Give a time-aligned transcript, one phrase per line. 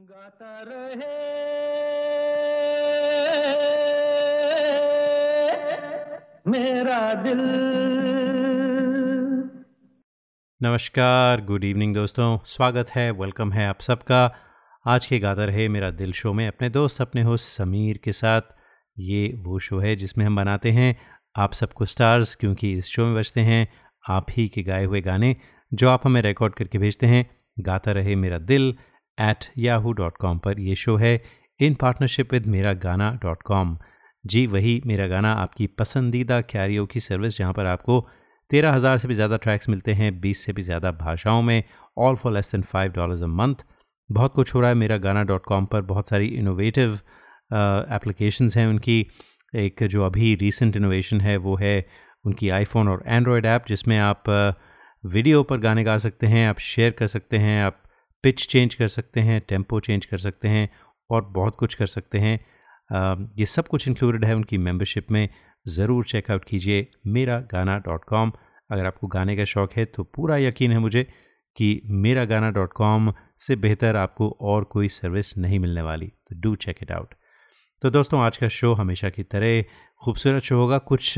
[0.00, 1.06] गाता रहे।
[6.48, 7.40] मेरा दिल।
[10.62, 14.34] नमस्कार गुड इवनिंग दोस्तों। स्वागत है वेलकम है आप सबका।
[14.86, 18.42] आज के गाता रहे मेरा दिल शो में अपने दोस्त, अपने होस्ट समीर के साथ।
[18.98, 20.96] ये वो शो है जिसमें हम बनाते हैं
[21.36, 23.68] आप सबको स्टार्स क्योंकि इस शो में बजते हैं
[24.08, 25.36] आप ही के गाए हुए गाने,
[25.74, 28.76] जो आप हमें रिकॉर्ड करके भेजते हैं। गाता रहे मेरा दिल।
[29.20, 31.20] एट याहू डॉट कॉम पर यह शो है।
[31.60, 33.76] इन पार्टनरशिप विद मेरा गाना डॉट कॉम
[34.24, 38.06] जी, वही मेरा गाना आपकी पसंदीदा कैरियो की सर्विस जहाँ पर आपको
[38.50, 41.62] तेरह हज़ार से भी ज़्यादा ट्रैक्स मिलते हैं, बीस से भी ज़्यादा भाषाओं में
[41.98, 43.64] all for less than five dollars a month
[44.10, 46.92] बहुत कुछ हो रहा है मेरा गाना डॉट कॉम पर। बहुत सारी इनोवेटिव
[47.52, 49.06] एप्लीकेशंस हैं उनकी।
[49.52, 51.86] एक जो अभी रीसेंट इनोवेशन है, वो है
[52.24, 54.28] उनकी आईफोन और एंड्रॉयड ऐप जिसमें आप
[55.04, 57.82] वीडियो पर गाने गा सकते हैं, आप शेयर कर सकते हैं, आप
[58.24, 60.68] पिच चेंज कर सकते हैं, टेंपो चेंज कर सकते हैं
[61.10, 62.38] और बहुत कुछ कर सकते हैं।
[63.38, 65.28] ये सब कुछ इंक्लूडेड है उनकी मेंबरशिप में।
[65.66, 68.32] ज़रूर चेकआउट कीजिए मेरा गाना डॉट कॉम
[68.70, 71.02] अगर आपको गाने का शौक़ है तो पूरा यकीन है मुझे
[71.56, 76.40] कि मेरा गाना डॉट कॉम से बेहतर आपको और कोई सर्विस नहीं मिलने वाली। तो
[76.40, 77.14] डू चेक इट आउट
[77.82, 79.62] तो दोस्तों, आज का शो हमेशा की तरह
[80.02, 81.14] खूबसूरत शो होगा। कुछ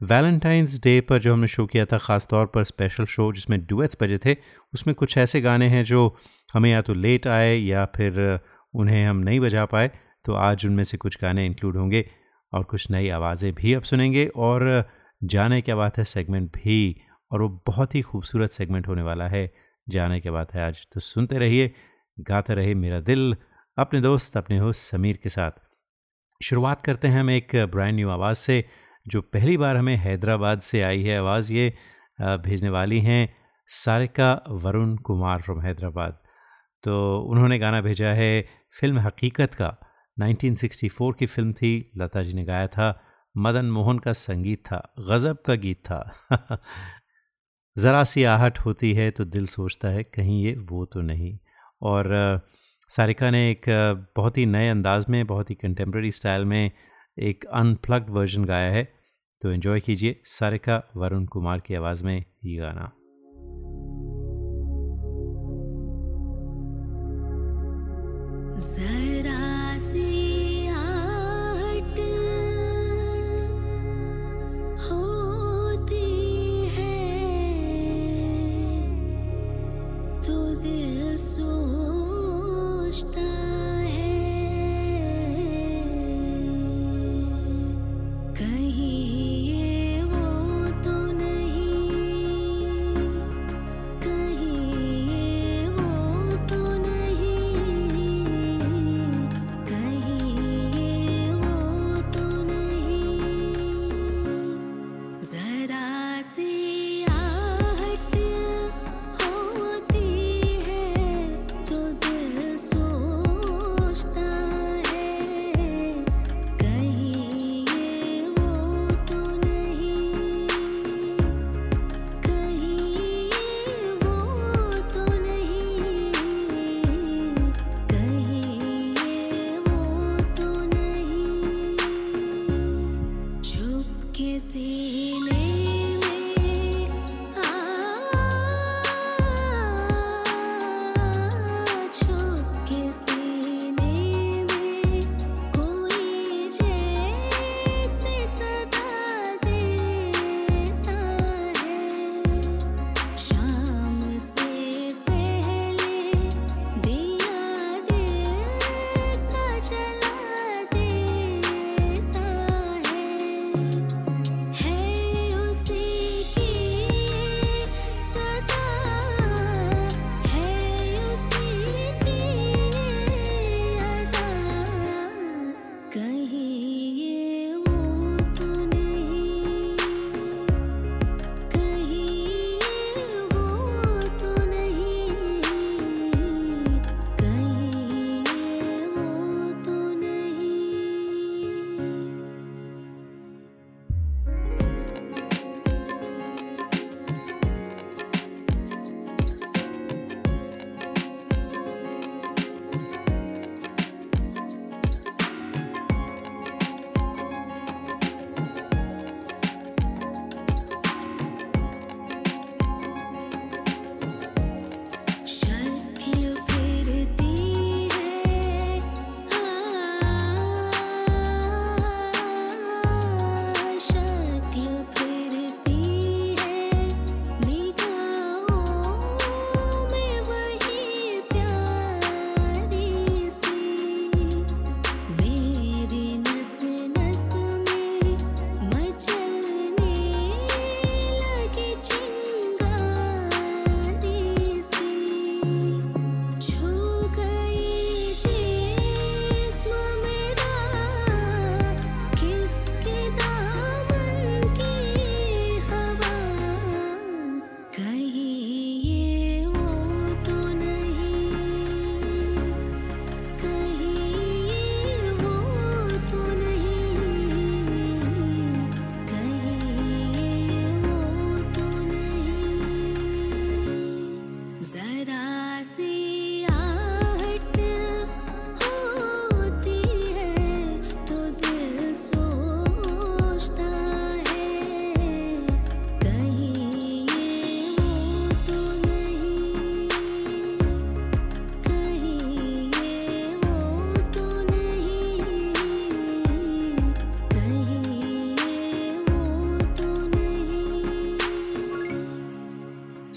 [0.00, 3.96] वैलेंटाइंस डे पर जो हमने शो किया था ख़ास तौर पर स्पेशल शो जिसमें डुएट्स
[4.02, 4.36] बजे थे,
[4.72, 6.16] उसमें कुछ ऐसे गाने हैं जो
[6.54, 8.18] हमें या तो लेट आए या फिर
[8.74, 9.90] उन्हें हम नहीं बजा पाए
[10.24, 12.04] तो आज उनमें से कुछ गाने इंक्लूड होंगे
[12.52, 14.64] और कुछ नई आवाज़ें भी अब सुनेंगे और
[15.22, 19.50] जाने क्या बात है सेगमेंट भी, और वो बहुत ही खूबसूरत सेगमेंट होने वाला है।
[19.86, 21.70] जाने क्या बात है आज तो सुनते रहिए,
[22.18, 23.36] गाते रहे मेरा दिल,
[23.78, 25.60] अपने दोस्त, अपने होस्ट समीर के साथ।
[26.40, 28.64] शुरुआत करते हैं हम एक ब्रांड न्यू आवाज़ से।
[29.08, 31.74] जो पहली बार हमें हैदराबाद से आई है, आवाज़ ये
[32.20, 36.18] भेजने वाली हैं, सारिका वरुण कुमार फ्रॉम हैदराबाद।
[36.82, 38.48] तो उन्होंने गाना भेजा है
[38.80, 39.76] फ़िल्म हकीकत का।
[40.18, 43.02] 1964 की फ़िल्म थी, लता जी ने गाया था।
[43.36, 46.14] मदन मोहन का संगीत था, गज़ब का गीत था।
[47.78, 51.38] ज़रा सी आहट होती है तो दिल सोचता है कहीं ये वो तो नहीं।
[51.82, 52.08] और
[52.88, 53.62] सारिका ने एक
[54.16, 56.70] बहुत ही नए अंदाज में, बहुत ही कंटेम्प्रेरी स्टाइल में
[57.18, 58.92] एक अनप्लग्ड वर्जन गाया है।
[59.42, 62.92] तो एंजॉय कीजिए सारिका वरुण कुमार की आवाज़ में ये गाना।
[68.58, 68.89] जरा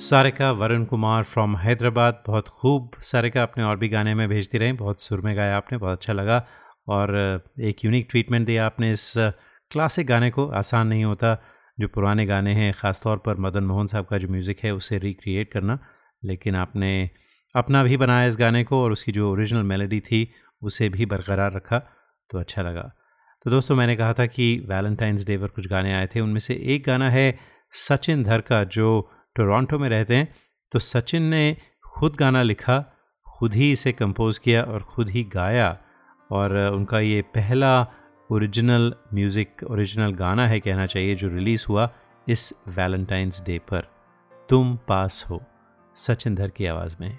[0.04, 4.74] सारिका वरुण कुमार फ्रॉम हैदराबाद। बहुत खूब सारिका अपने और भी गाने में भेजती रहीं।
[4.74, 6.46] बहुत सुर में गाया आपने, बहुत अच्छा लगा।
[6.88, 7.14] और
[7.62, 9.14] एक यूनिक ट्रीटमेंट दिया आपने इस
[9.72, 11.36] क्लासिक गाने को। आसान नहीं होता
[11.78, 14.98] जो पुराने गाने हैं ख़ास तौर पर मदन मोहन साहब का जो म्यूज़िक है, उसे
[15.00, 15.80] रिक्रिएट करना।
[16.24, 17.10] लेकिन आपने
[17.56, 20.28] अपना भी बनाया इस गाने को और उसकी जो ओरिजिनल मेलोडी थी,
[20.62, 21.80] उसे भी बरकरार रखा
[22.30, 22.92] तो अच्छा लगा।
[23.46, 26.62] तो दोस्तों, मैंने कहा था कि वैलेंटाइंस डे पर कुछ गाने आए थे। उनमें से
[26.76, 27.28] एक गाना है
[27.74, 30.34] सचिन धर का, जो टोरंटो में रहते हैं
[30.72, 32.84] तो सचिन ने खुद गाना लिखा,
[33.28, 35.78] खुद ही इसे कंपोज़ किया और ख़ुद ही गाया।
[36.30, 37.74] और उनका ये पहला
[38.30, 41.90] ओरिजिनल म्यूज़िक ओरिजिनल गाना है कहना चाहिए, जो रिलीज़ हुआ
[42.28, 43.88] इस वैलेंटाइंस डे पर।
[44.50, 45.42] तुम पास हो,
[45.96, 47.18] सचिन धर की आवाज़ में।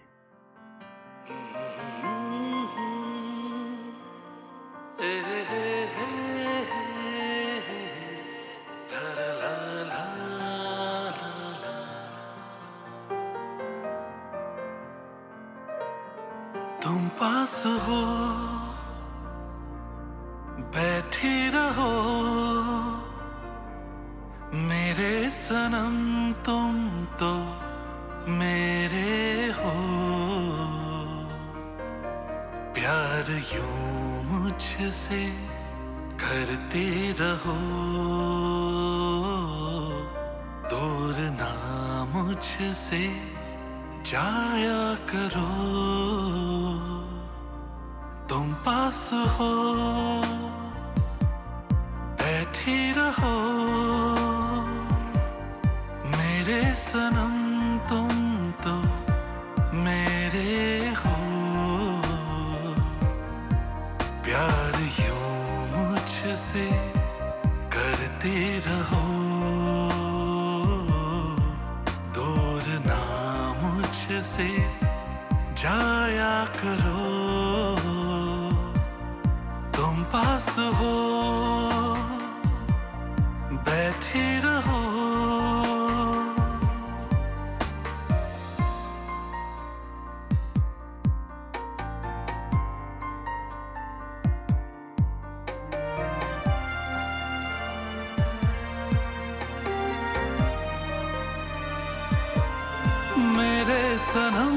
[104.05, 104.57] सनम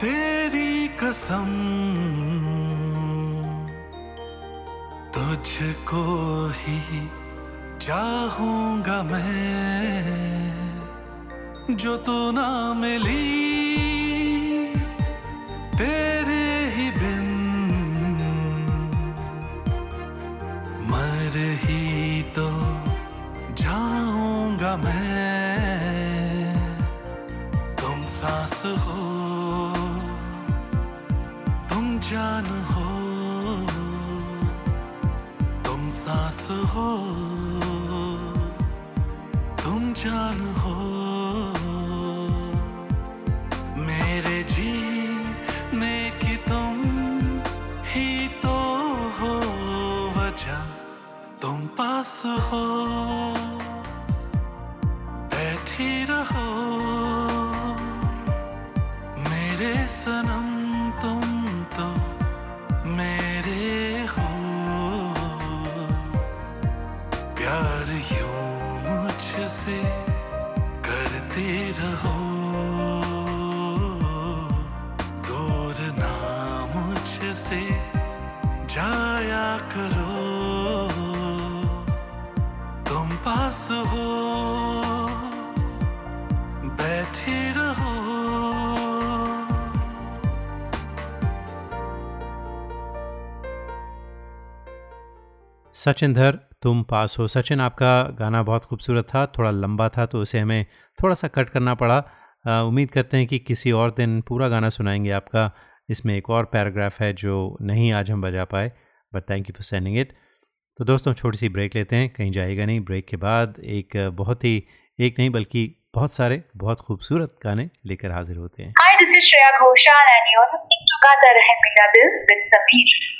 [0.00, 1.50] तेरी कसम।
[5.14, 6.04] तुझको
[6.58, 6.78] ही
[7.80, 9.80] चाहूँगा मैं
[11.76, 13.26] जो तू ना मिली।
[15.78, 16.09] तेरे
[40.00, 40.69] तुम जान हो
[95.80, 100.20] सचिन धर तुम पास हो। सचिन आपका गाना बहुत खूबसूरत था थोड़ा लंबा था तो
[100.22, 100.66] उसे हमें
[100.98, 101.98] थोड़ा सा कट करना पड़ा।
[102.66, 105.50] उम्मीद करते हैं कि किसी और दिन पूरा गाना सुनाएँगे आपका।
[105.88, 108.70] इसमें एक और पैराग्राफ है जो नहीं आज हम बजा पाए
[109.12, 110.12] but thank you for sending it
[110.78, 114.44] तो दोस्तों छोटी सी ब्रेक लेते हैं। कहीं जाएगा नहीं। ब्रेक के बाद एक बहुत
[114.44, 114.56] ही
[114.98, 119.30] एक नहीं बल्कि बहुत सारे बहुत खूबसूरत गाने लेकर हाजिर होते हैं। Hi, this is
[119.30, 123.19] Shreya Ghoshal and you're listening to Rahe Mera Dil with Sameer.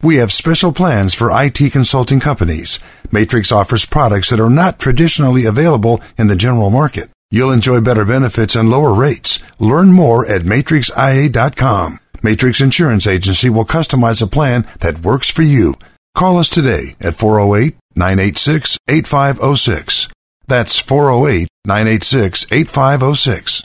[0.00, 2.78] We have special plans for IT consulting companies.
[3.10, 7.10] Matrix offers products that are not traditionally available in the general market.
[7.32, 9.42] You'll enjoy better benefits and lower rates.
[9.58, 11.98] Learn more at matrixia.com.
[12.22, 15.74] Matrix Insurance Agency will customize a plan that works for you.
[16.14, 20.08] Call us today at 408 986 8506.
[20.46, 23.64] That's 408 986 8506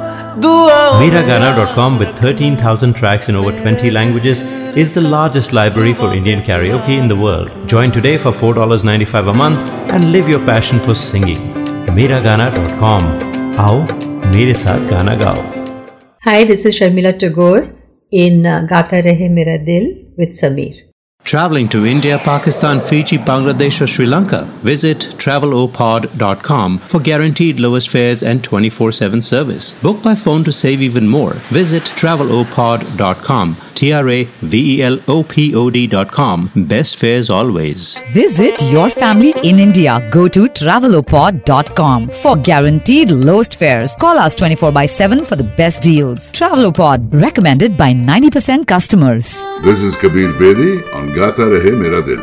[0.39, 4.43] Miragana.com, with 13,000 tracks in over 20 languages,
[4.77, 7.51] is the largest library for Indian karaoke in the world.
[7.67, 11.37] Join today for $4.95 a month and live your passion for singing.
[11.97, 13.01] Miragana.com.
[13.57, 13.85] Aao,
[14.33, 15.35] Mere Saath Gana Gao.
[16.23, 17.69] Hi, this is Sharmila Tagore
[18.11, 20.90] in uh, Gata Rehe Mera Dil with Samir.
[21.23, 24.43] Traveling to India, Pakistan, Fiji, Bangladesh, or Sri Lanka?
[24.63, 29.79] Visit travelopod.com for guaranteed lowest fares and 24 7 service.
[29.81, 31.33] Book by phone to save even more.
[31.49, 33.55] Visit travelopod.com.
[33.75, 36.49] T R A V E L O P O D.com.
[36.73, 37.97] Best fares always.
[38.13, 39.95] Visit your family in India.
[40.11, 43.95] Go to travelopod.com for guaranteed lowest fares.
[43.95, 46.31] Call us 24 by 7 for the best deals.
[46.31, 49.35] Travelopod recommended by 90% customers.
[49.63, 52.21] This is Kabir Bedi on Gata Rahe Mera Dil.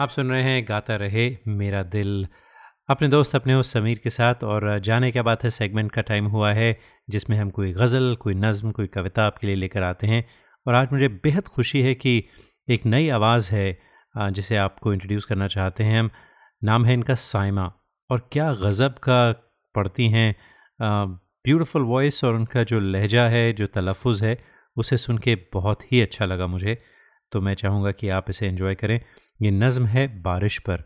[0.00, 1.24] आप सुन रहे हैं गाता रहे
[1.58, 2.26] मेरा दिल
[2.90, 6.26] अपने दोस्त अपने हो समीर के साथ और जाने क्या बात है सेगमेंट का टाइम
[6.34, 6.68] हुआ है
[7.10, 10.24] जिसमें हम कोई गज़ल कोई नज़म कोई कविता आपके लिए लेकर आते हैं
[10.66, 12.22] और आज मुझे बेहद खुशी है कि
[12.68, 13.78] एक नई आवाज़ है
[14.14, 16.10] जिसे आपको इंट्रोड्यूस करना चाहते हैं हम।
[16.62, 17.72] नाम है इनका साइमा
[18.10, 19.32] और क्या गज़ब का
[19.74, 20.34] पढ़ती हैं।
[20.80, 24.38] ब्यूटीफुल वॉइस और उनका जो लहजा है, जो तलफ़ है,
[24.76, 26.76] उसे सुन के बहुत ही अच्छा लगा मुझे।
[27.32, 29.00] तो मैं चाहूँगा कि आप इसे इन्जॉय करें।
[29.40, 30.82] ये नज़म है बारिश पर।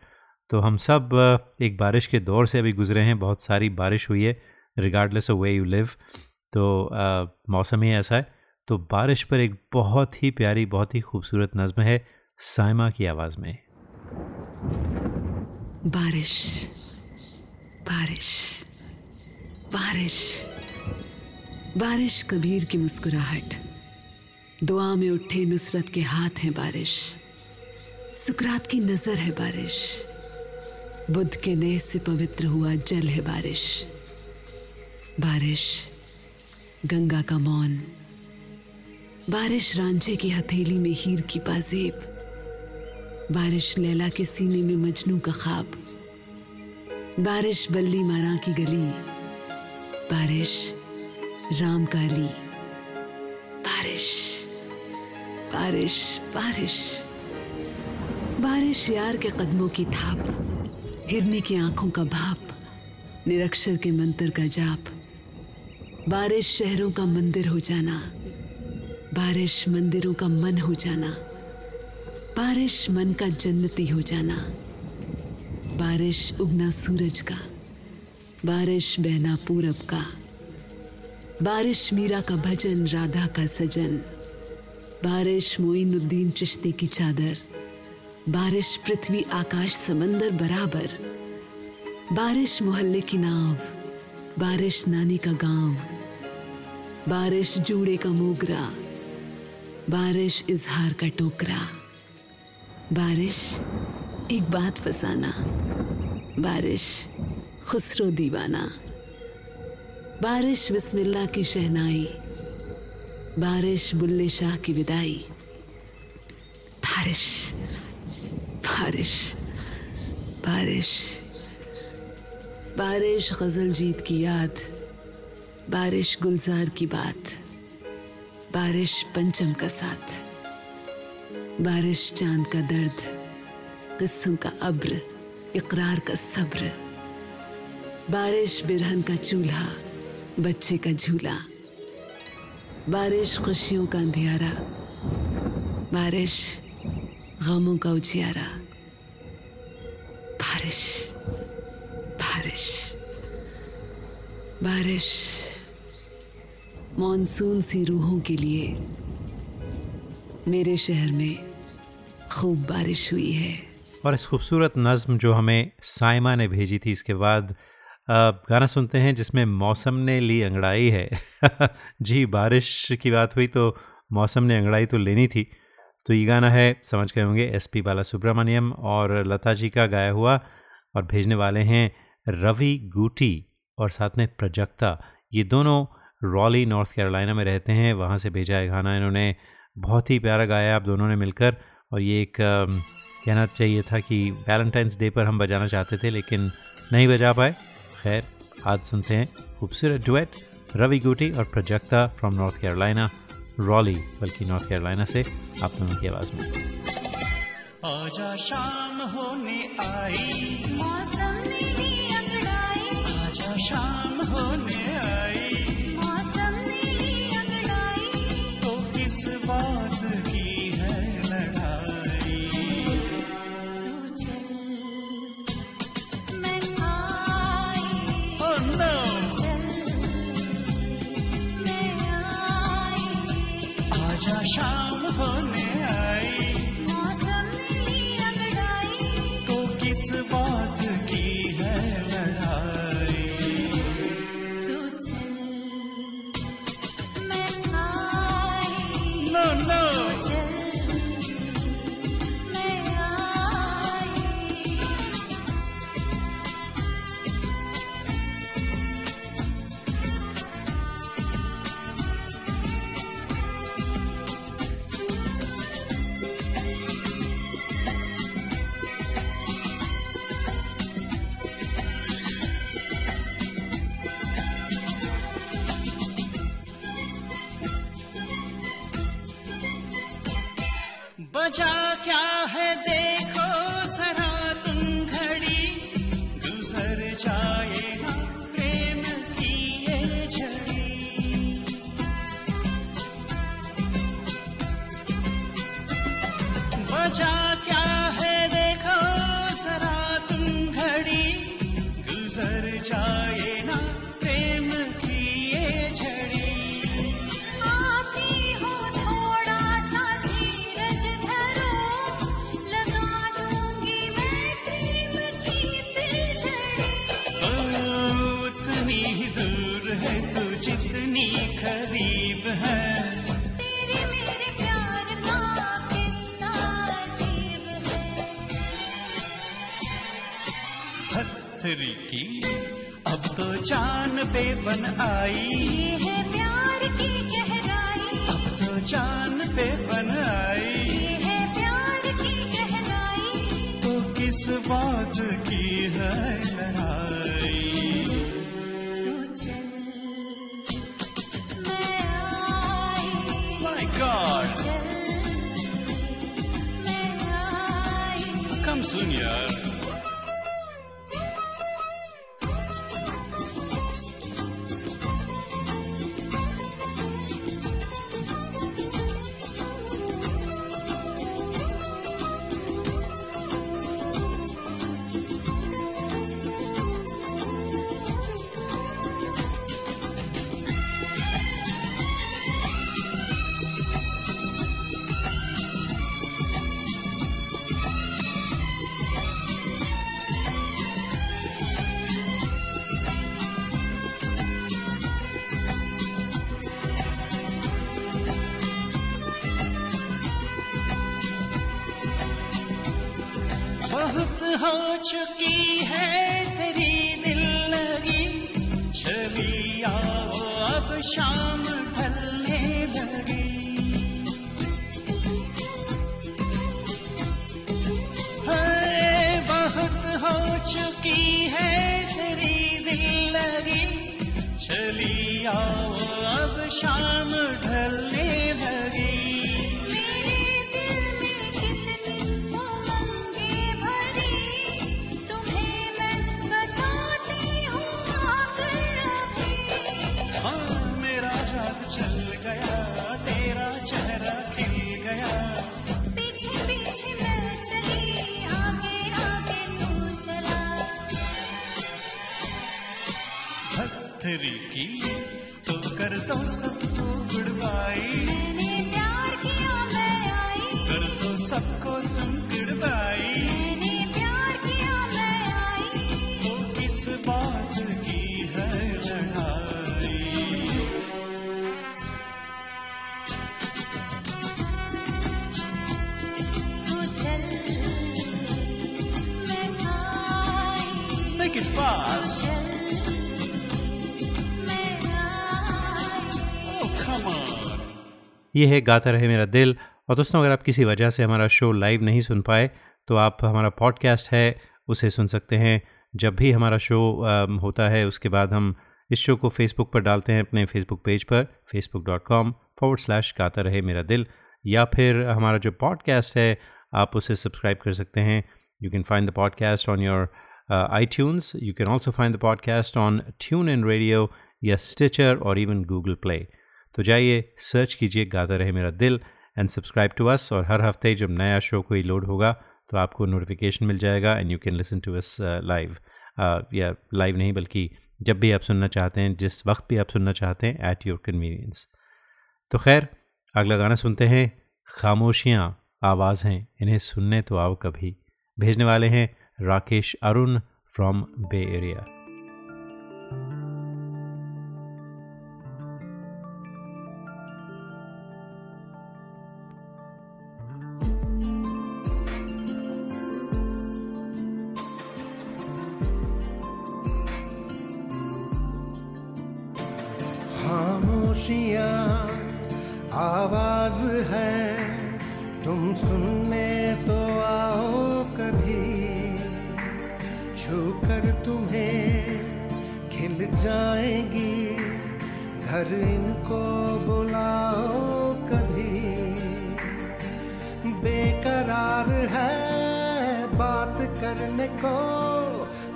[0.51, 4.25] तो हम सब एक बारिश के दौर से अभी गुज़रे हैं। बहुत सारी बारिश हुई
[4.25, 4.37] है
[4.77, 5.89] regardless of way you live
[6.53, 6.91] तो
[7.51, 8.40] मौसम ही ऐसा है।
[8.71, 12.07] तो बारिश पर एक बहुत ही प्यारी, बहुत ही खूबसूरत नज़म है
[12.39, 13.59] साइमा की आवाज़ में।
[15.87, 16.71] बारिश
[17.83, 18.29] बारिश
[19.73, 20.47] बारिश
[21.79, 23.55] बारिश कबीर की मुस्कुराहट।
[24.65, 26.97] दुआ में उठे नुसरत के हाथ है बारिश।
[28.27, 30.07] सुकरात की नज़र है बारिश।
[31.11, 33.87] बुद्ध के नेस से पवित्र हुआ जल है बारिश।
[35.21, 35.91] बारिश,
[36.87, 37.83] गंगा का मौन।
[39.31, 41.95] बारिश रांझे की हथेली में हीर की पाजेब
[43.33, 45.71] बारिश लैला के सीने में मजनू का ख्वाब
[47.21, 48.87] बारिश बल्ली मारा की गली।
[50.13, 50.77] बारिश
[51.61, 52.29] राम काली
[53.67, 54.09] बारिश
[55.53, 57.05] बारिश बारिश।
[58.41, 60.21] बारिश यार के कदमों की थाप।
[61.11, 62.39] हिरनी की आँखों का भाप।
[63.27, 64.85] निरक्षर के मंत्र का जाप।
[66.09, 68.13] बारिश शहरों का मंदिर हो जाना।
[69.15, 71.09] बारिश मंदिरों का मन हो जाना।
[72.37, 74.37] बारिश मन का जन्नती हो जाना।
[75.77, 77.39] बारिश उगना सूरज का।
[78.45, 80.07] बारिश बहना पूरब का।
[81.43, 83.97] बारिश मीरा का भजन, राधा का सजन।
[85.05, 87.37] बारिश मोइनुद्दीन चिश्ती की चादर।
[88.29, 90.89] बारिश पृथ्वी आकाश समंदर बराबर।
[92.13, 93.57] बारिश मोहल्ले की नाव।
[94.39, 95.77] बारिश नानी का गाँव।
[97.11, 98.75] बारिश जूड़े का मोगरा।
[99.91, 101.69] बारिश इजहार का टोकरा।
[102.93, 103.61] बारिश,
[104.33, 105.33] एक बात फसाना।
[106.39, 107.09] बारिश,
[107.69, 108.73] खुसरो दीवाना।
[110.23, 112.05] बारिश बिस्मिल्लाह की शहनाई।
[113.39, 115.25] बारिश बुल्ले शाह की विदाई।
[116.85, 117.53] बारिश
[118.55, 119.35] बारिश
[120.47, 121.23] बारिश।
[122.79, 124.55] बारिश गज़ल जीत की याद।
[125.71, 127.50] बारिश गुलजार की बात।
[128.53, 130.15] बारिश पंचम का साथ,
[131.63, 133.01] बारिश चाँद का दर्द,
[133.99, 135.01] किस्म का अब्र,
[135.57, 136.71] इकरार का सब्र,
[138.11, 139.67] बारिश बिरहन का चूल्हा,
[140.41, 141.37] बच्चे का झूला,
[142.89, 144.53] बारिश खुशियों का अंधियारा,
[145.93, 146.63] बारिश
[147.43, 148.49] गमों का उजियारा,
[150.43, 151.13] बारिश
[152.21, 152.97] बारिश
[154.63, 155.50] बारिश।
[156.99, 158.77] मॉनसून सी रूहों के लिए
[160.49, 161.37] मेरे शहर में
[162.33, 163.59] खूब बारिश हुई है।
[164.07, 167.55] और इस खूबसूरत नज़म जो हमें साइमा ने भेजी थी, इसके बाद
[168.51, 171.09] गाना सुनते हैं जिसमें मौसम ने ली अंगड़ाई है।
[172.03, 173.77] जी, बारिश की बात हुई तो
[174.13, 175.47] मौसम ने अंगड़ाई तो लेनी थी।
[176.07, 179.87] तो ये गाना है, समझ गए होंगे एस पी बाला सुब्रमण्यम और लता जी का
[179.87, 180.41] गाया हुआ
[180.97, 181.91] और भेजने वाले हैं
[182.29, 183.47] रवि गूटी
[183.79, 185.03] और साथ में प्रजक्ता।
[185.35, 185.87] ये दोनों
[186.25, 189.37] रॉली नॉर्थ कैरोलिना में रहते हैं। वहाँ से भेजा है गाना इन्होंने।
[189.79, 191.57] बहुत ही प्यारा गाया आप दोनों ने मिलकर।
[191.93, 192.37] और ये एक
[193.25, 196.51] कहना चाहिए था कि वैलेंटाइंस डे पर हम बजाना चाहते थे लेकिन
[196.93, 197.55] नहीं बजा पाए।
[198.03, 198.25] खैर
[198.67, 199.29] आज सुनते हैं
[199.59, 200.29] खूबसूरत डुएट
[200.77, 203.11] रवि गुटी और Prajakta from North Carolina
[203.61, 205.25] Raleigh बल्कि नॉर्थ कैरोलिना से
[205.63, 206.49] आप दोनों की आवाज़ में।
[207.85, 215.50] आजा शाम होने आई। मौसम ने अंगड़ाई आजा शाम होने आई।
[331.61, 332.43] पत्थरी की?
[333.07, 335.59] अब तो जान बेबन आई।
[336.03, 340.87] है प्यार की गहराई। अब तो जान बेबन आई।
[341.25, 345.13] है प्यार की गहराई। तो किस बात
[345.49, 347.59] की है लड़ाई?
[349.05, 349.69] तू चल
[351.69, 353.11] मैं आई।
[353.63, 354.91] माय गॉड चल
[356.87, 359.50] मैं आई। कम सुन यार
[454.31, 454.85] पत्थरी की
[455.67, 456.80] तो कर दो सबको
[488.61, 489.77] ये है गाता रहे मेरा दिल।
[490.09, 492.71] और दोस्तों, अगर आप किसी वजह से हमारा शो लाइव नहीं सुन पाए
[493.09, 495.81] तो आप हमारा पॉडकास्ट है, उसे सुन सकते हैं।
[496.17, 496.99] जब भी हमारा शो
[497.63, 498.75] होता है, उसके बाद हम
[499.11, 503.01] इस शो को फेसबुक पर डालते हैं, अपने फेसबुक पेज पर Facebook dot com forward
[503.01, 504.27] slash Gata Rahe Mera दिल।
[504.65, 506.59] या फिर हमारा जो पॉडकास्ट है,
[506.95, 508.43] आप उसे सब्सक्राइब कर सकते हैं।
[508.83, 510.29] You can find the podcast on your
[511.07, 513.21] iTunes you can also find the podcast on
[513.69, 514.31] TuneIn radio
[514.65, 516.47] या स्टिचर और इवन गूगल प्ले
[516.95, 519.21] तो जाइए सर्च कीजिए गाता रहे मेरा दिल
[519.59, 522.53] एंड सब्सक्राइब टू अस और हर हफ़्ते जब नया शो कोई लोड होगा
[522.91, 525.97] तो आपको नोटिफिकेशन मिल जाएगा and you can listen to us live
[526.75, 527.91] या लाइव नहीं, बल्कि
[528.23, 531.21] जब भी आप सुनना चाहते हैं, जिस वक्त भी आप सुनना चाहते हैं एट योर
[531.25, 531.87] कन्वीनियंस
[532.73, 533.09] तो खैर,
[533.55, 534.51] अगला गाना सुनते हैं।
[534.89, 538.17] खामोशियाँ, आवाज़ हैं। इन्हें सुनने तो आओ कभी।
[538.59, 539.29] भेजने वाले हैं
[539.61, 540.59] Rakesh Arun
[540.95, 542.05] from bay area
[561.41, 562.29] खामोशियाँ
[563.13, 564.65] आवाज़ है।
[565.65, 566.69] तुम सुनने
[567.07, 568.85] तो आओ कभी।
[570.57, 572.05] छू कर तुम्हें
[573.09, 574.77] खिल जाएगी।
[575.65, 576.61] घर इनको
[577.09, 579.01] बुलाओ कभी।
[581.01, 584.97] बेकरार है बात करने को,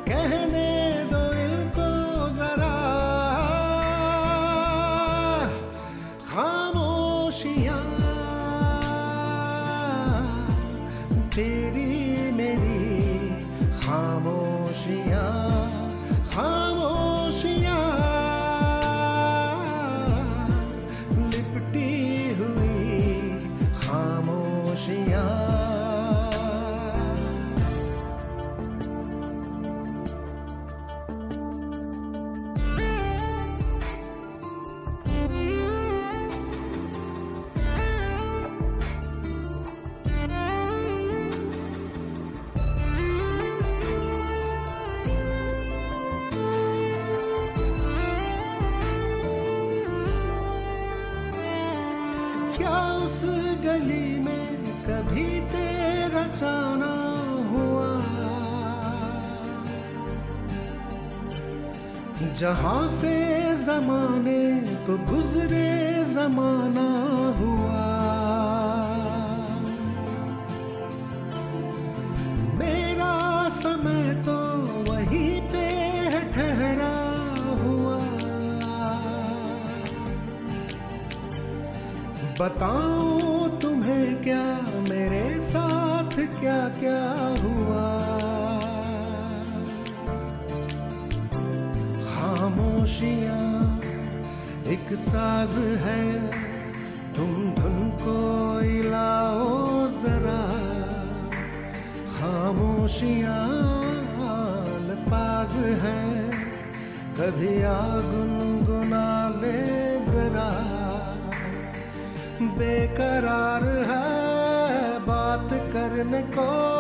[0.09, 1.04] कहने
[82.45, 84.45] बताऊँ तुम्हें क्या,
[84.89, 87.05] मेरे साथ क्या क्या
[87.45, 87.85] हुआ?
[92.09, 93.49] खामोशियाँ,
[94.67, 96.05] एक साज है,
[97.17, 98.19] तुम धुन को
[98.61, 100.43] इलाओ जरा।
[102.13, 103.49] खामोशियाँ,
[104.75, 106.05] अल्फाज है,
[107.17, 107.81] कभी आ
[116.15, 116.74] करने को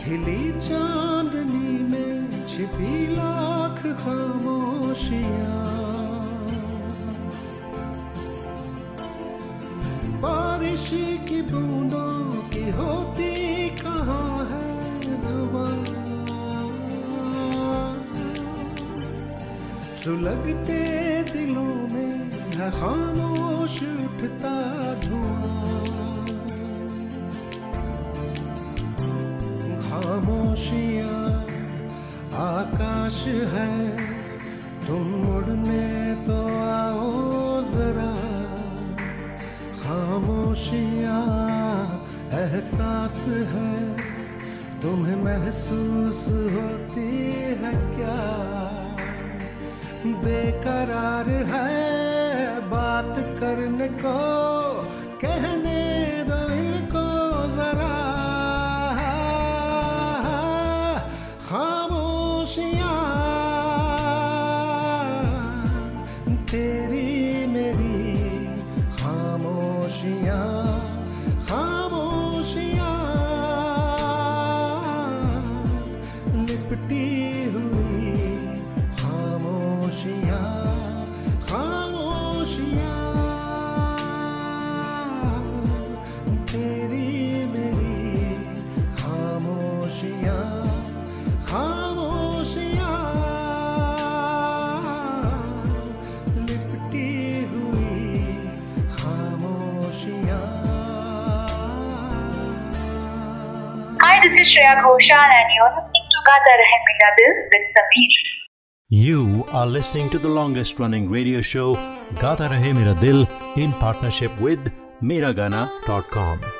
[0.00, 5.58] खिली चांदनी में छिपी लाख खामोशियाँ।
[10.22, 10.88] बारिश
[11.28, 12.14] की बूंदों
[12.50, 13.32] की होती
[13.76, 14.68] कहाँ है
[20.00, 20.80] सुलगते
[21.32, 22.12] दिलों में
[22.72, 24.54] खामोश उठता
[25.04, 25.49] धुआँ।
[33.20, 33.99] आकाश है
[104.60, 108.12] Shreya Ghoshal and you're listening to Gaata Rahe Mera Dil with Sameer.
[108.90, 111.74] You are listening to the longest running radio show
[112.22, 116.59] Gaata Rahe Mera Dil in partnership with Miragana.com.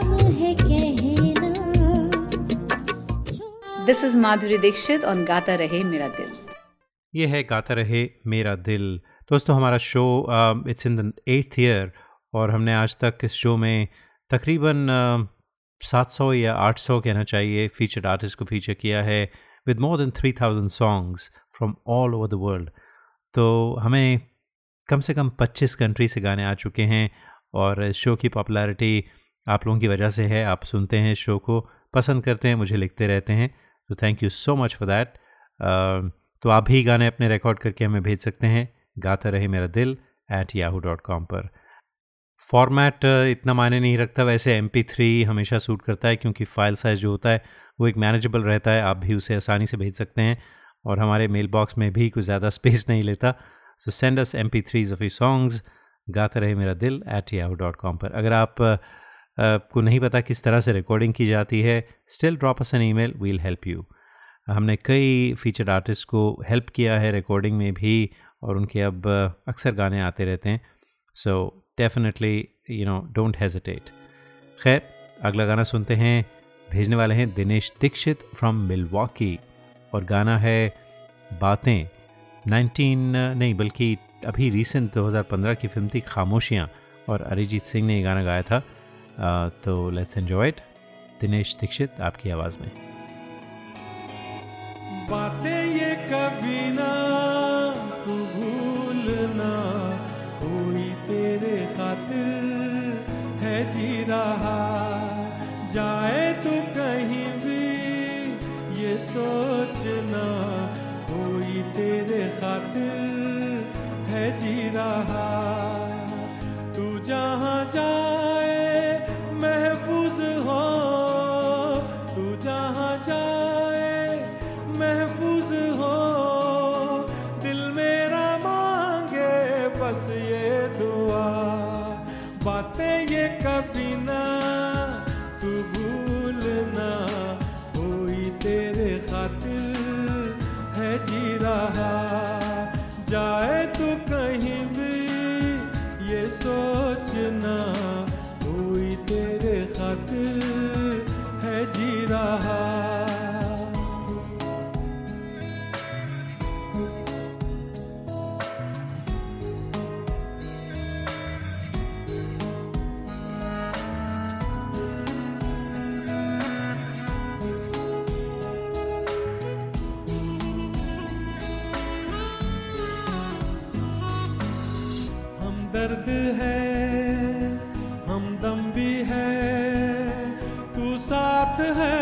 [3.85, 6.33] This is Madhuri Dikshit on Gata Rahe Mera Dil.
[7.13, 8.83] ये है गाता रहे मेरा दिल।
[9.29, 10.03] दोस्तों, हमारा show
[10.69, 11.91] it's in the eighth year
[12.33, 13.87] और हमने आज तक इस शो में
[14.31, 14.87] तकरीबन
[15.81, 19.23] सात सौ या आठ सौ कहना चाहिए फीचर्ड आर्टिस्ट को फीचर किया है
[19.67, 22.69] with more than three thousand songs from all over the world
[23.35, 23.47] तो
[23.81, 24.21] हमें
[24.89, 27.09] कम से कम पच्चीस कंट्री से गाने आ चुके हैं
[27.53, 29.03] और इस शो की पॉपुलैरिटी
[29.47, 31.59] आप लोगों की वजह से है। आप सुनते हैं शो को,
[31.93, 33.49] पसंद करते हैं, मुझे लिखते रहते हैं।
[33.91, 35.17] तो thank you so much for that
[36.43, 38.67] तो आप भी गाने अपने रिकॉर्ड करके हमें भेज सकते हैं।
[38.99, 39.97] Gata Rahe Mera Dil
[40.29, 41.49] at Yahoo dot com पर।
[42.41, 46.99] फॉर्मेट इतना मायने नहीं रखता। वैसे एम थ्री हमेशा सूट करता है क्योंकि फ़ाइल साइज़
[46.99, 47.43] जो होता है
[47.79, 50.41] वो एक मैनेजेबल रहता है। आप भी उसे आसानी से भेज सकते हैं।
[50.85, 53.33] और हमारे मेल बॉक्स में भी कुछ ज़्यादा स्पेस नहीं लेता।
[53.81, 55.61] So send us M P threes of you songs
[56.07, 58.77] Gata Rahe Mera दिल एट याहू डॉट कॉम पर। अगर आप uh,
[59.41, 63.13] को नहीं पता किस तरह से रिकॉर्डिंग की जाती है still drop us an email
[63.17, 63.85] we'll help you
[64.47, 68.09] हमने कई फीचर्ड आर्टिस्ट को हेल्प किया है रिकॉर्डिंग में भी,
[68.43, 69.07] और उनके अब
[69.47, 70.61] अक्सर गाने आते रहते हैं।
[71.15, 71.33] So
[71.77, 73.89] definitely you know don't hesitate
[74.59, 74.81] खैर,
[75.23, 76.25] अगला गाना सुनते हैं,
[76.67, 79.37] भेजने वाले हैं दिनेश दीक्षित फ्रॉम मिलवॉकी
[79.93, 80.73] और गाना है
[81.41, 81.87] बातें।
[82.45, 82.97] 19
[83.35, 86.67] नहीं, बल्कि अभी रिसेंट 2015 की फ़िल्म थी खामोशियाँ,
[87.09, 88.61] और अरिजीत सिंह ने ये गाना गाया था।
[89.65, 90.61] तो let's enjoy it
[91.21, 92.71] Dinesh Dikshit, आपकी आवाज़ में।
[95.09, 96.91] बातें ये कभी ना
[98.05, 99.51] तू भूलना।
[100.41, 102.43] कोई तेरे खातिर
[103.39, 104.57] है जी रहा।
[105.73, 107.67] जाए तू कहीं भी
[108.81, 110.25] ये सोचना।
[111.11, 113.67] कोई तेरे खातिर
[114.07, 115.40] है जी रहा।
[175.73, 176.07] दर्द
[176.37, 176.59] है
[178.07, 179.29] हम दम भी है
[180.75, 182.00] तू साथ है।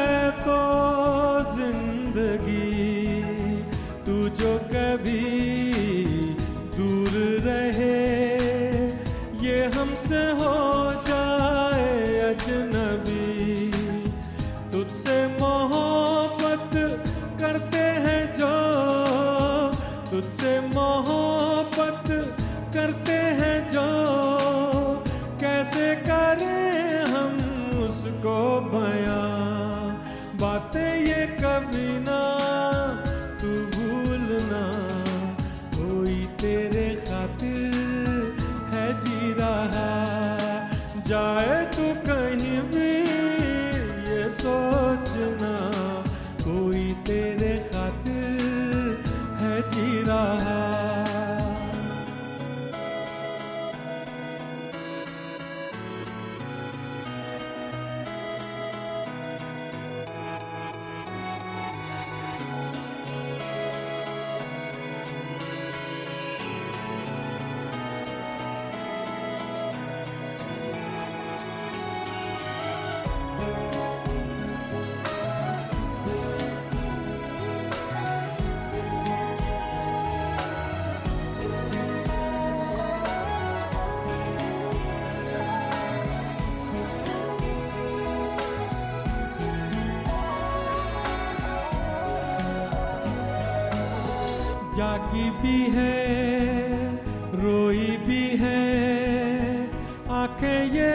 [100.20, 100.90] आँखें ये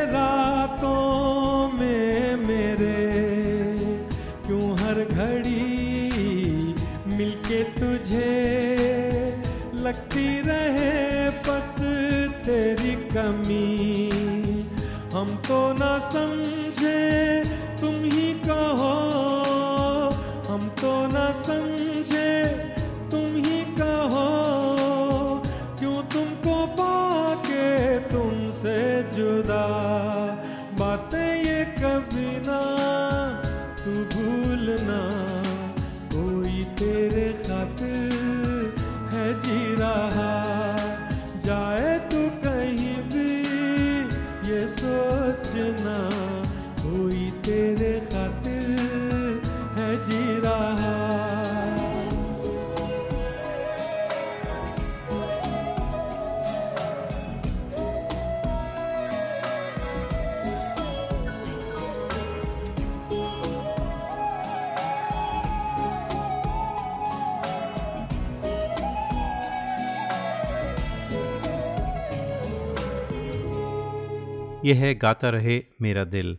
[74.75, 76.37] ये है गाता रहे मेरा दिल।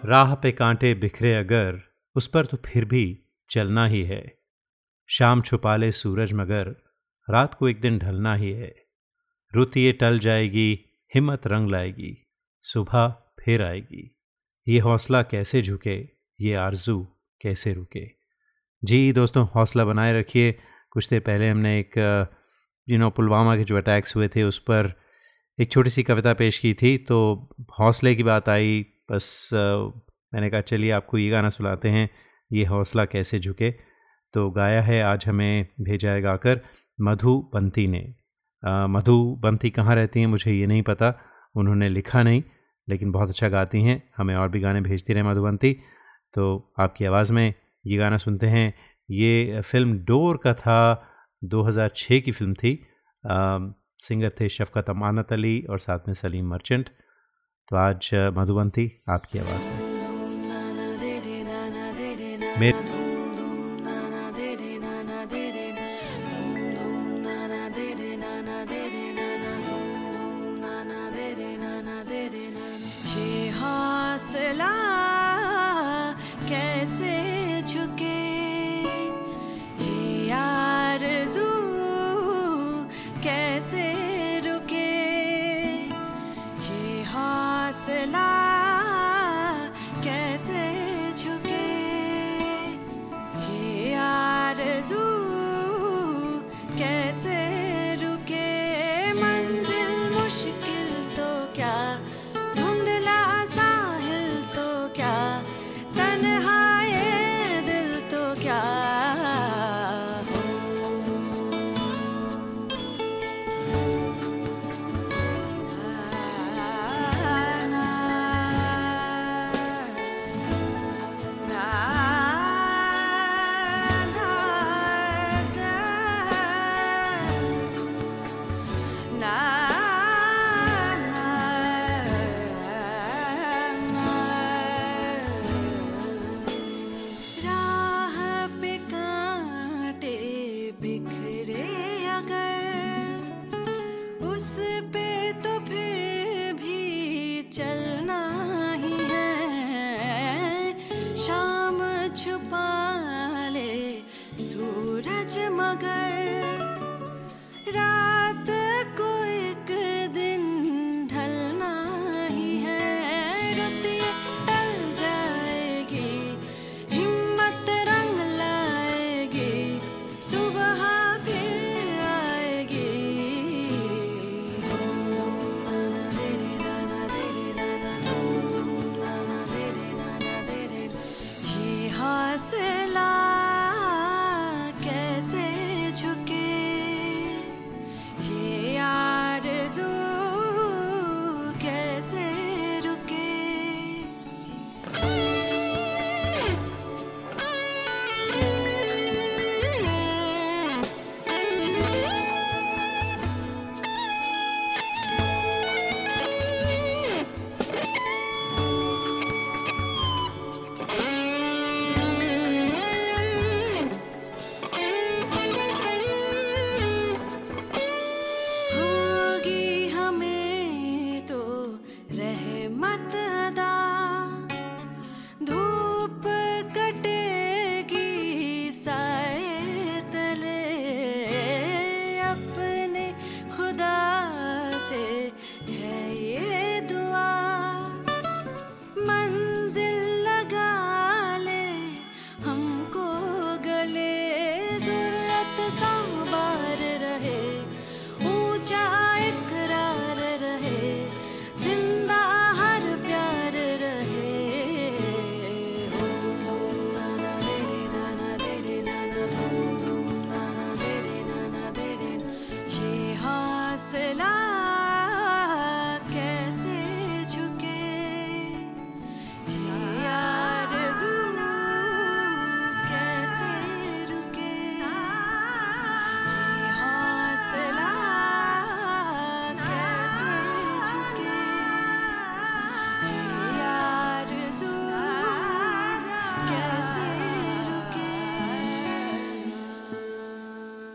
[0.10, 1.80] राह पे कांटे बिखरे अगर
[2.16, 3.06] उस पर तो फिर भी
[3.50, 4.22] चलना ही है
[5.10, 6.76] शाम छुपा ले सूरज मगर
[7.28, 8.72] रात को एक दिन ढलना ही है
[9.54, 10.70] रुत ये टल जाएगी
[11.16, 12.16] हिम्मत रंग लाएगी
[12.66, 13.08] सुबह
[13.44, 14.10] फिर आएगी
[14.68, 15.98] ये हौसला कैसे झुके,
[16.40, 17.02] ये आरज़ू
[17.42, 18.06] कैसे रुके?
[18.84, 20.52] जी दोस्तों, हौसला बनाए रखिए।
[20.92, 21.98] कुछ देर पहले हमने एक
[22.88, 24.94] यू नो पुलवामा के जो अटैक्स हुए थे, उस पर
[25.60, 27.18] एक छोटी सी कविता पेश की थी तो
[27.80, 32.10] हौसले की बात आई। बस, मैंने कहा, चलिए आपको ये गाना सुनाते हैं,
[32.52, 33.72] ये हौसला कैसे झुके?
[34.34, 36.62] तो गाया है, आज हमें भेजा है गाकर,
[37.00, 38.02] मधु बंती ने।
[38.90, 41.14] मधु बंती कहाँ रहती हैं, मुझे ये नहीं पता,
[41.56, 42.44] उन्होंने लिखा नहीं।
[42.90, 45.78] लेकिन बहुत अच्छा गाती हैं। हमें और भी गाने भेजती रहे मधुबंती।
[46.34, 47.54] तो आपकी आवाज़ में
[47.86, 48.74] ये गाना सुनते हैं।
[49.12, 51.08] ये फ़िल्म डोर का था
[51.44, 52.88] 2006 की फ़िल्म थी।
[53.26, 56.90] अम, सिंगर थे शफकत अमानत अली और साथ में सलीम मर्चेंट।
[57.70, 60.00] तो आज मधुबंती आपकी आवाज़ में।
[62.60, 62.99] मेरे
[147.54, 148.20] चलना
[148.82, 149.30] ही है।
[151.18, 151.80] शाम
[152.16, 152.68] छुपा
[153.50, 153.74] ले
[154.40, 156.09] सूरज मगर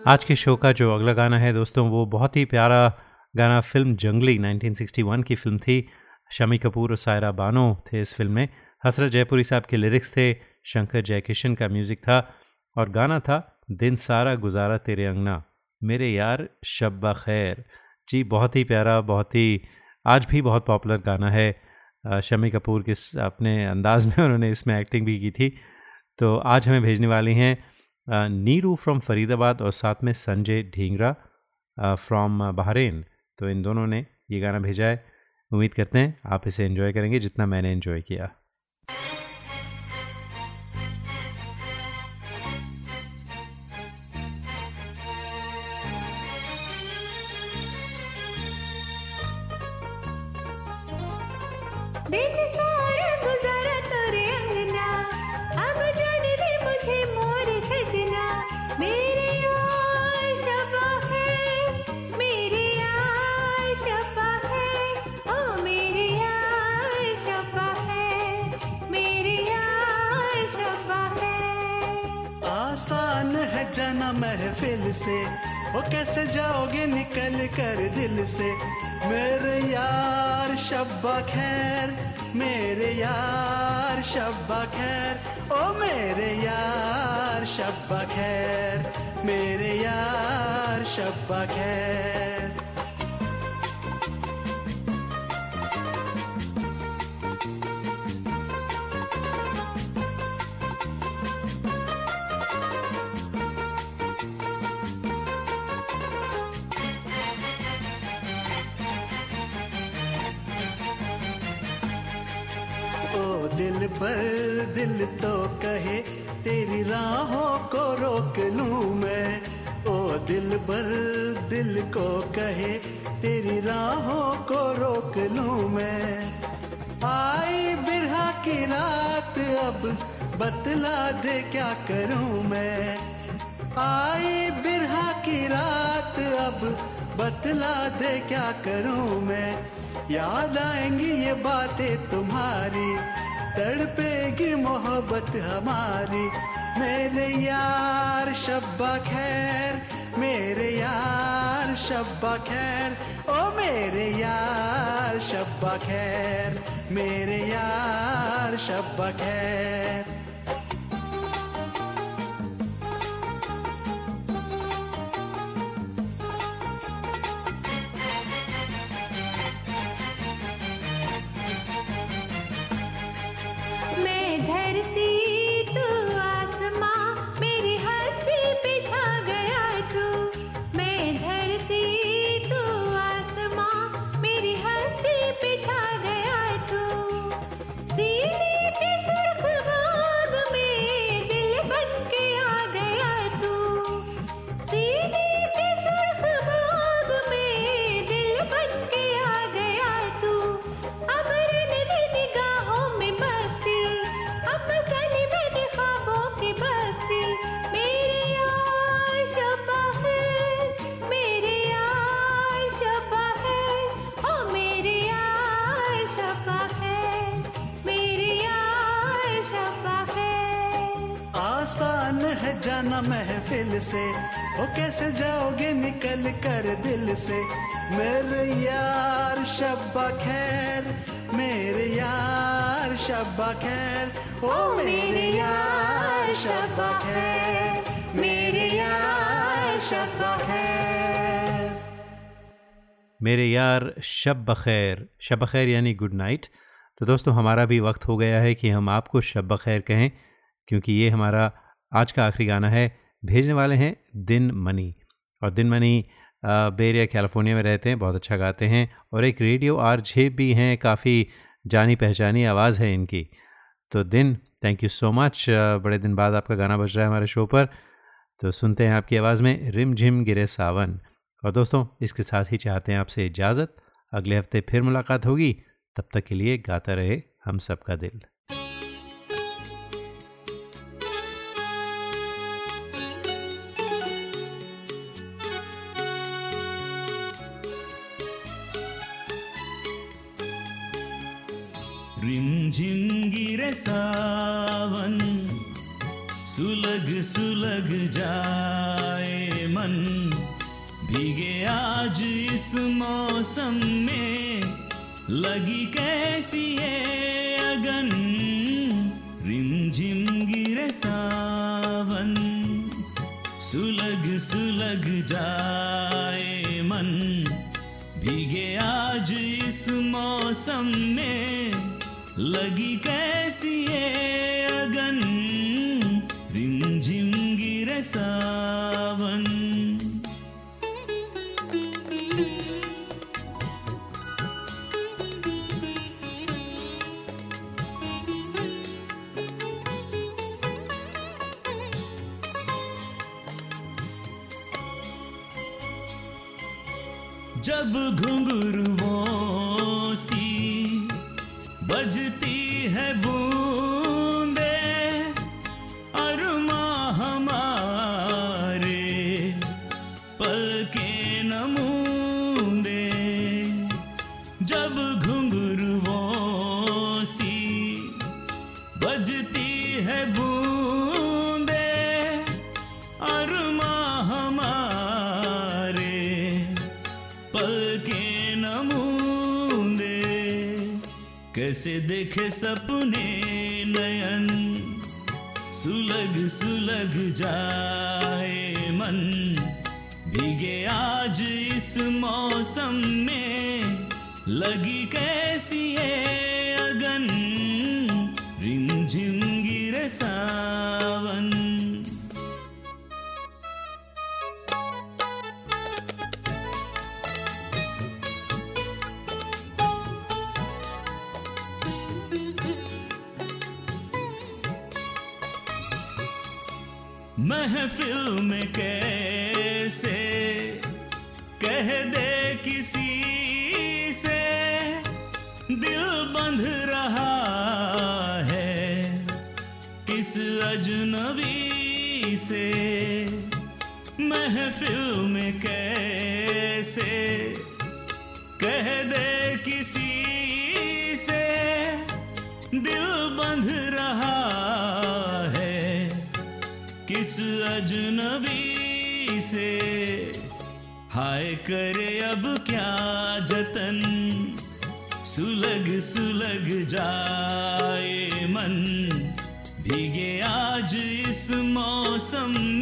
[0.06, 2.98] आज के शो का जो अगला गाना है दोस्तों, वो बहुत ही प्यारा
[3.36, 5.88] गाना फ़िल्म जंगली 1961 की फ़िल्म थी।
[6.30, 8.48] शमी कपूर और सायरा बानो थे इस फ़िल्म में।
[8.86, 10.34] हसरत जयपुरी साहब के लिरिक्स थे,
[10.64, 12.34] शंकर जयकिशन का म्यूज़िक था
[12.76, 15.44] और गाना था, दिन सारा गुजारा तेरे अंगना,
[15.82, 17.64] मेरे यार शब खैर।
[18.08, 19.62] जी, बहुत ही प्यारा, बहुत ही,
[20.06, 21.60] आज भी बहुत पॉपुलर गाना है।
[22.22, 25.56] शमी कपूर के अपने अंदाज में उन्होंने इसमें एक्टिंग भी की थी।
[26.18, 27.73] तो आज हमें भेजने वाली हैं
[28.06, 31.14] नीरू फ्रॉम फरीदाबाद और साथ में संजय ढींगरा
[31.96, 33.04] फ्रॉम बहरेन।
[33.38, 35.04] तो इन दोनों ने ये गाना भेजा है।
[35.50, 38.30] उम्मीद करते हैं आप इसे इन्जॉय करेंगे जितना मैंने इन्जॉय किया।
[73.34, 75.24] आसान है जाना महफिल से?
[75.72, 78.52] वो कैसे जाओगे निकल कर दिल से?
[79.08, 85.20] मेरे यार शब्बा खैर, मेरे यार शब्बा खैर,
[85.52, 88.92] ओ, मेरे यार शब्बा खैर,
[89.24, 92.33] मेरे यार शब्बा खैर।
[114.84, 115.98] दिल तो कहे,
[116.44, 119.42] तेरी राहों को रोक लूँ मैं।
[119.86, 120.88] ओ दिल पर
[121.50, 122.72] दिल को कहे,
[123.22, 126.24] तेरी राहों को रोक लूँ मैं।
[127.04, 129.88] आई बिरहा की रात, अब
[130.36, 132.98] बतला दे क्या करूँ मैं।
[133.78, 136.60] आई बिरहा की रात, अब
[137.16, 139.50] बतला दे क्या करूँ मैं।
[140.10, 143.23] याद आएँगी ये बातें तुम्हारी
[143.56, 146.30] तड़पेगी मोहब्बत हमारी।
[146.80, 149.82] मेरे यार, शब्बा खैर।
[150.18, 152.96] मेरे यार, शब्बा खैर।
[153.28, 160.13] ओ मेरे यार, शब्बा खैर। मेरे यार, शब्बा खैर।
[224.94, 227.38] कैसे जाओगे निकल कर दिल से।
[227.90, 230.84] मेरे यार शब्बा खैर,
[231.34, 234.12] मेरे यार शब्बा खैर।
[234.44, 237.82] ओ मेरे यार शब्बा खैर,
[238.16, 241.76] मेरे यार शब्बा खैर।
[243.20, 246.46] मेरे यार शब बखैर शब बखैर यानी गुड नाइट।
[247.00, 250.10] तो दोस्तों, हमारा भी वक्त हो गया है कि हम आपको शब बखैर कहें,
[250.68, 251.52] क्योंकि ये हमारा
[251.92, 252.92] आज का आखिरी गाना है।
[253.24, 254.94] भेजने वाले हैं दिन मनी।
[255.42, 256.04] और दिन मनी
[256.44, 260.52] बेरिया कैलिफ़ोर्निया में रहते हैं, बहुत अच्छा गाते हैं। और एक रेडियो आर जे भी
[260.54, 261.26] हैं, काफ़ी
[261.66, 263.26] जानी पहचानी आवाज़ है इनकी।
[263.92, 265.46] तो दिन थैंक यू सो मच
[265.84, 267.68] बड़े दिन बाद आपका गाना बज रहा है हमारे शो पर।
[268.40, 270.98] तो सुनते हैं आपकी आवाज़ में, रिम झिम गिरे सावन।
[271.42, 273.76] और दोस्तों, इसके साथ ही चाहते हैं आपसे इजाज़त।
[274.12, 275.52] अगले हफ़्ते फिर मुलाकात होगी।
[275.96, 278.20] तब तक के लिए गाता रहे हम सबका दिल।
[292.24, 295.18] रिमझिम गिरे सावन,
[296.46, 299.94] सुलग सुलग जाए मन।
[301.06, 302.20] भीगे आज
[302.54, 304.62] इस मौसम में
[305.30, 306.96] लगी कैसी है
[307.64, 308.10] अगन?
[309.46, 312.34] रिमझिम गिरे सावन,
[313.60, 317.10] सुलग सुलग जाए मन।
[318.18, 319.32] भीगे आज
[319.66, 321.33] इस मौसम में
[328.16, 328.63] गिरे
[381.84, 383.40] कैसे देखे सपने
[383.84, 384.46] नयन।
[385.72, 389.30] सुलग सुलग जाए मन।
[390.28, 391.40] भीगे आज
[391.76, 393.82] इस मौसम में।
[394.48, 397.26] लगी कैसी है अगन।
[398.60, 400.83] रिमझिम गिर सावन
[417.84, 420.12] महफिल में कैसे
[421.64, 424.40] कह दे किसी से?
[425.70, 427.32] दिल बंध रहा
[428.42, 429.04] है
[430.06, 430.32] किस
[430.62, 433.13] अजनबी से?
[449.54, 450.32] से।
[451.10, 454.02] हाय करे अब क्या जतन?
[455.24, 458.84] सुलग सुलग जाए मन।
[459.80, 460.94] भीगे आज
[461.28, 462.73] इस मौसम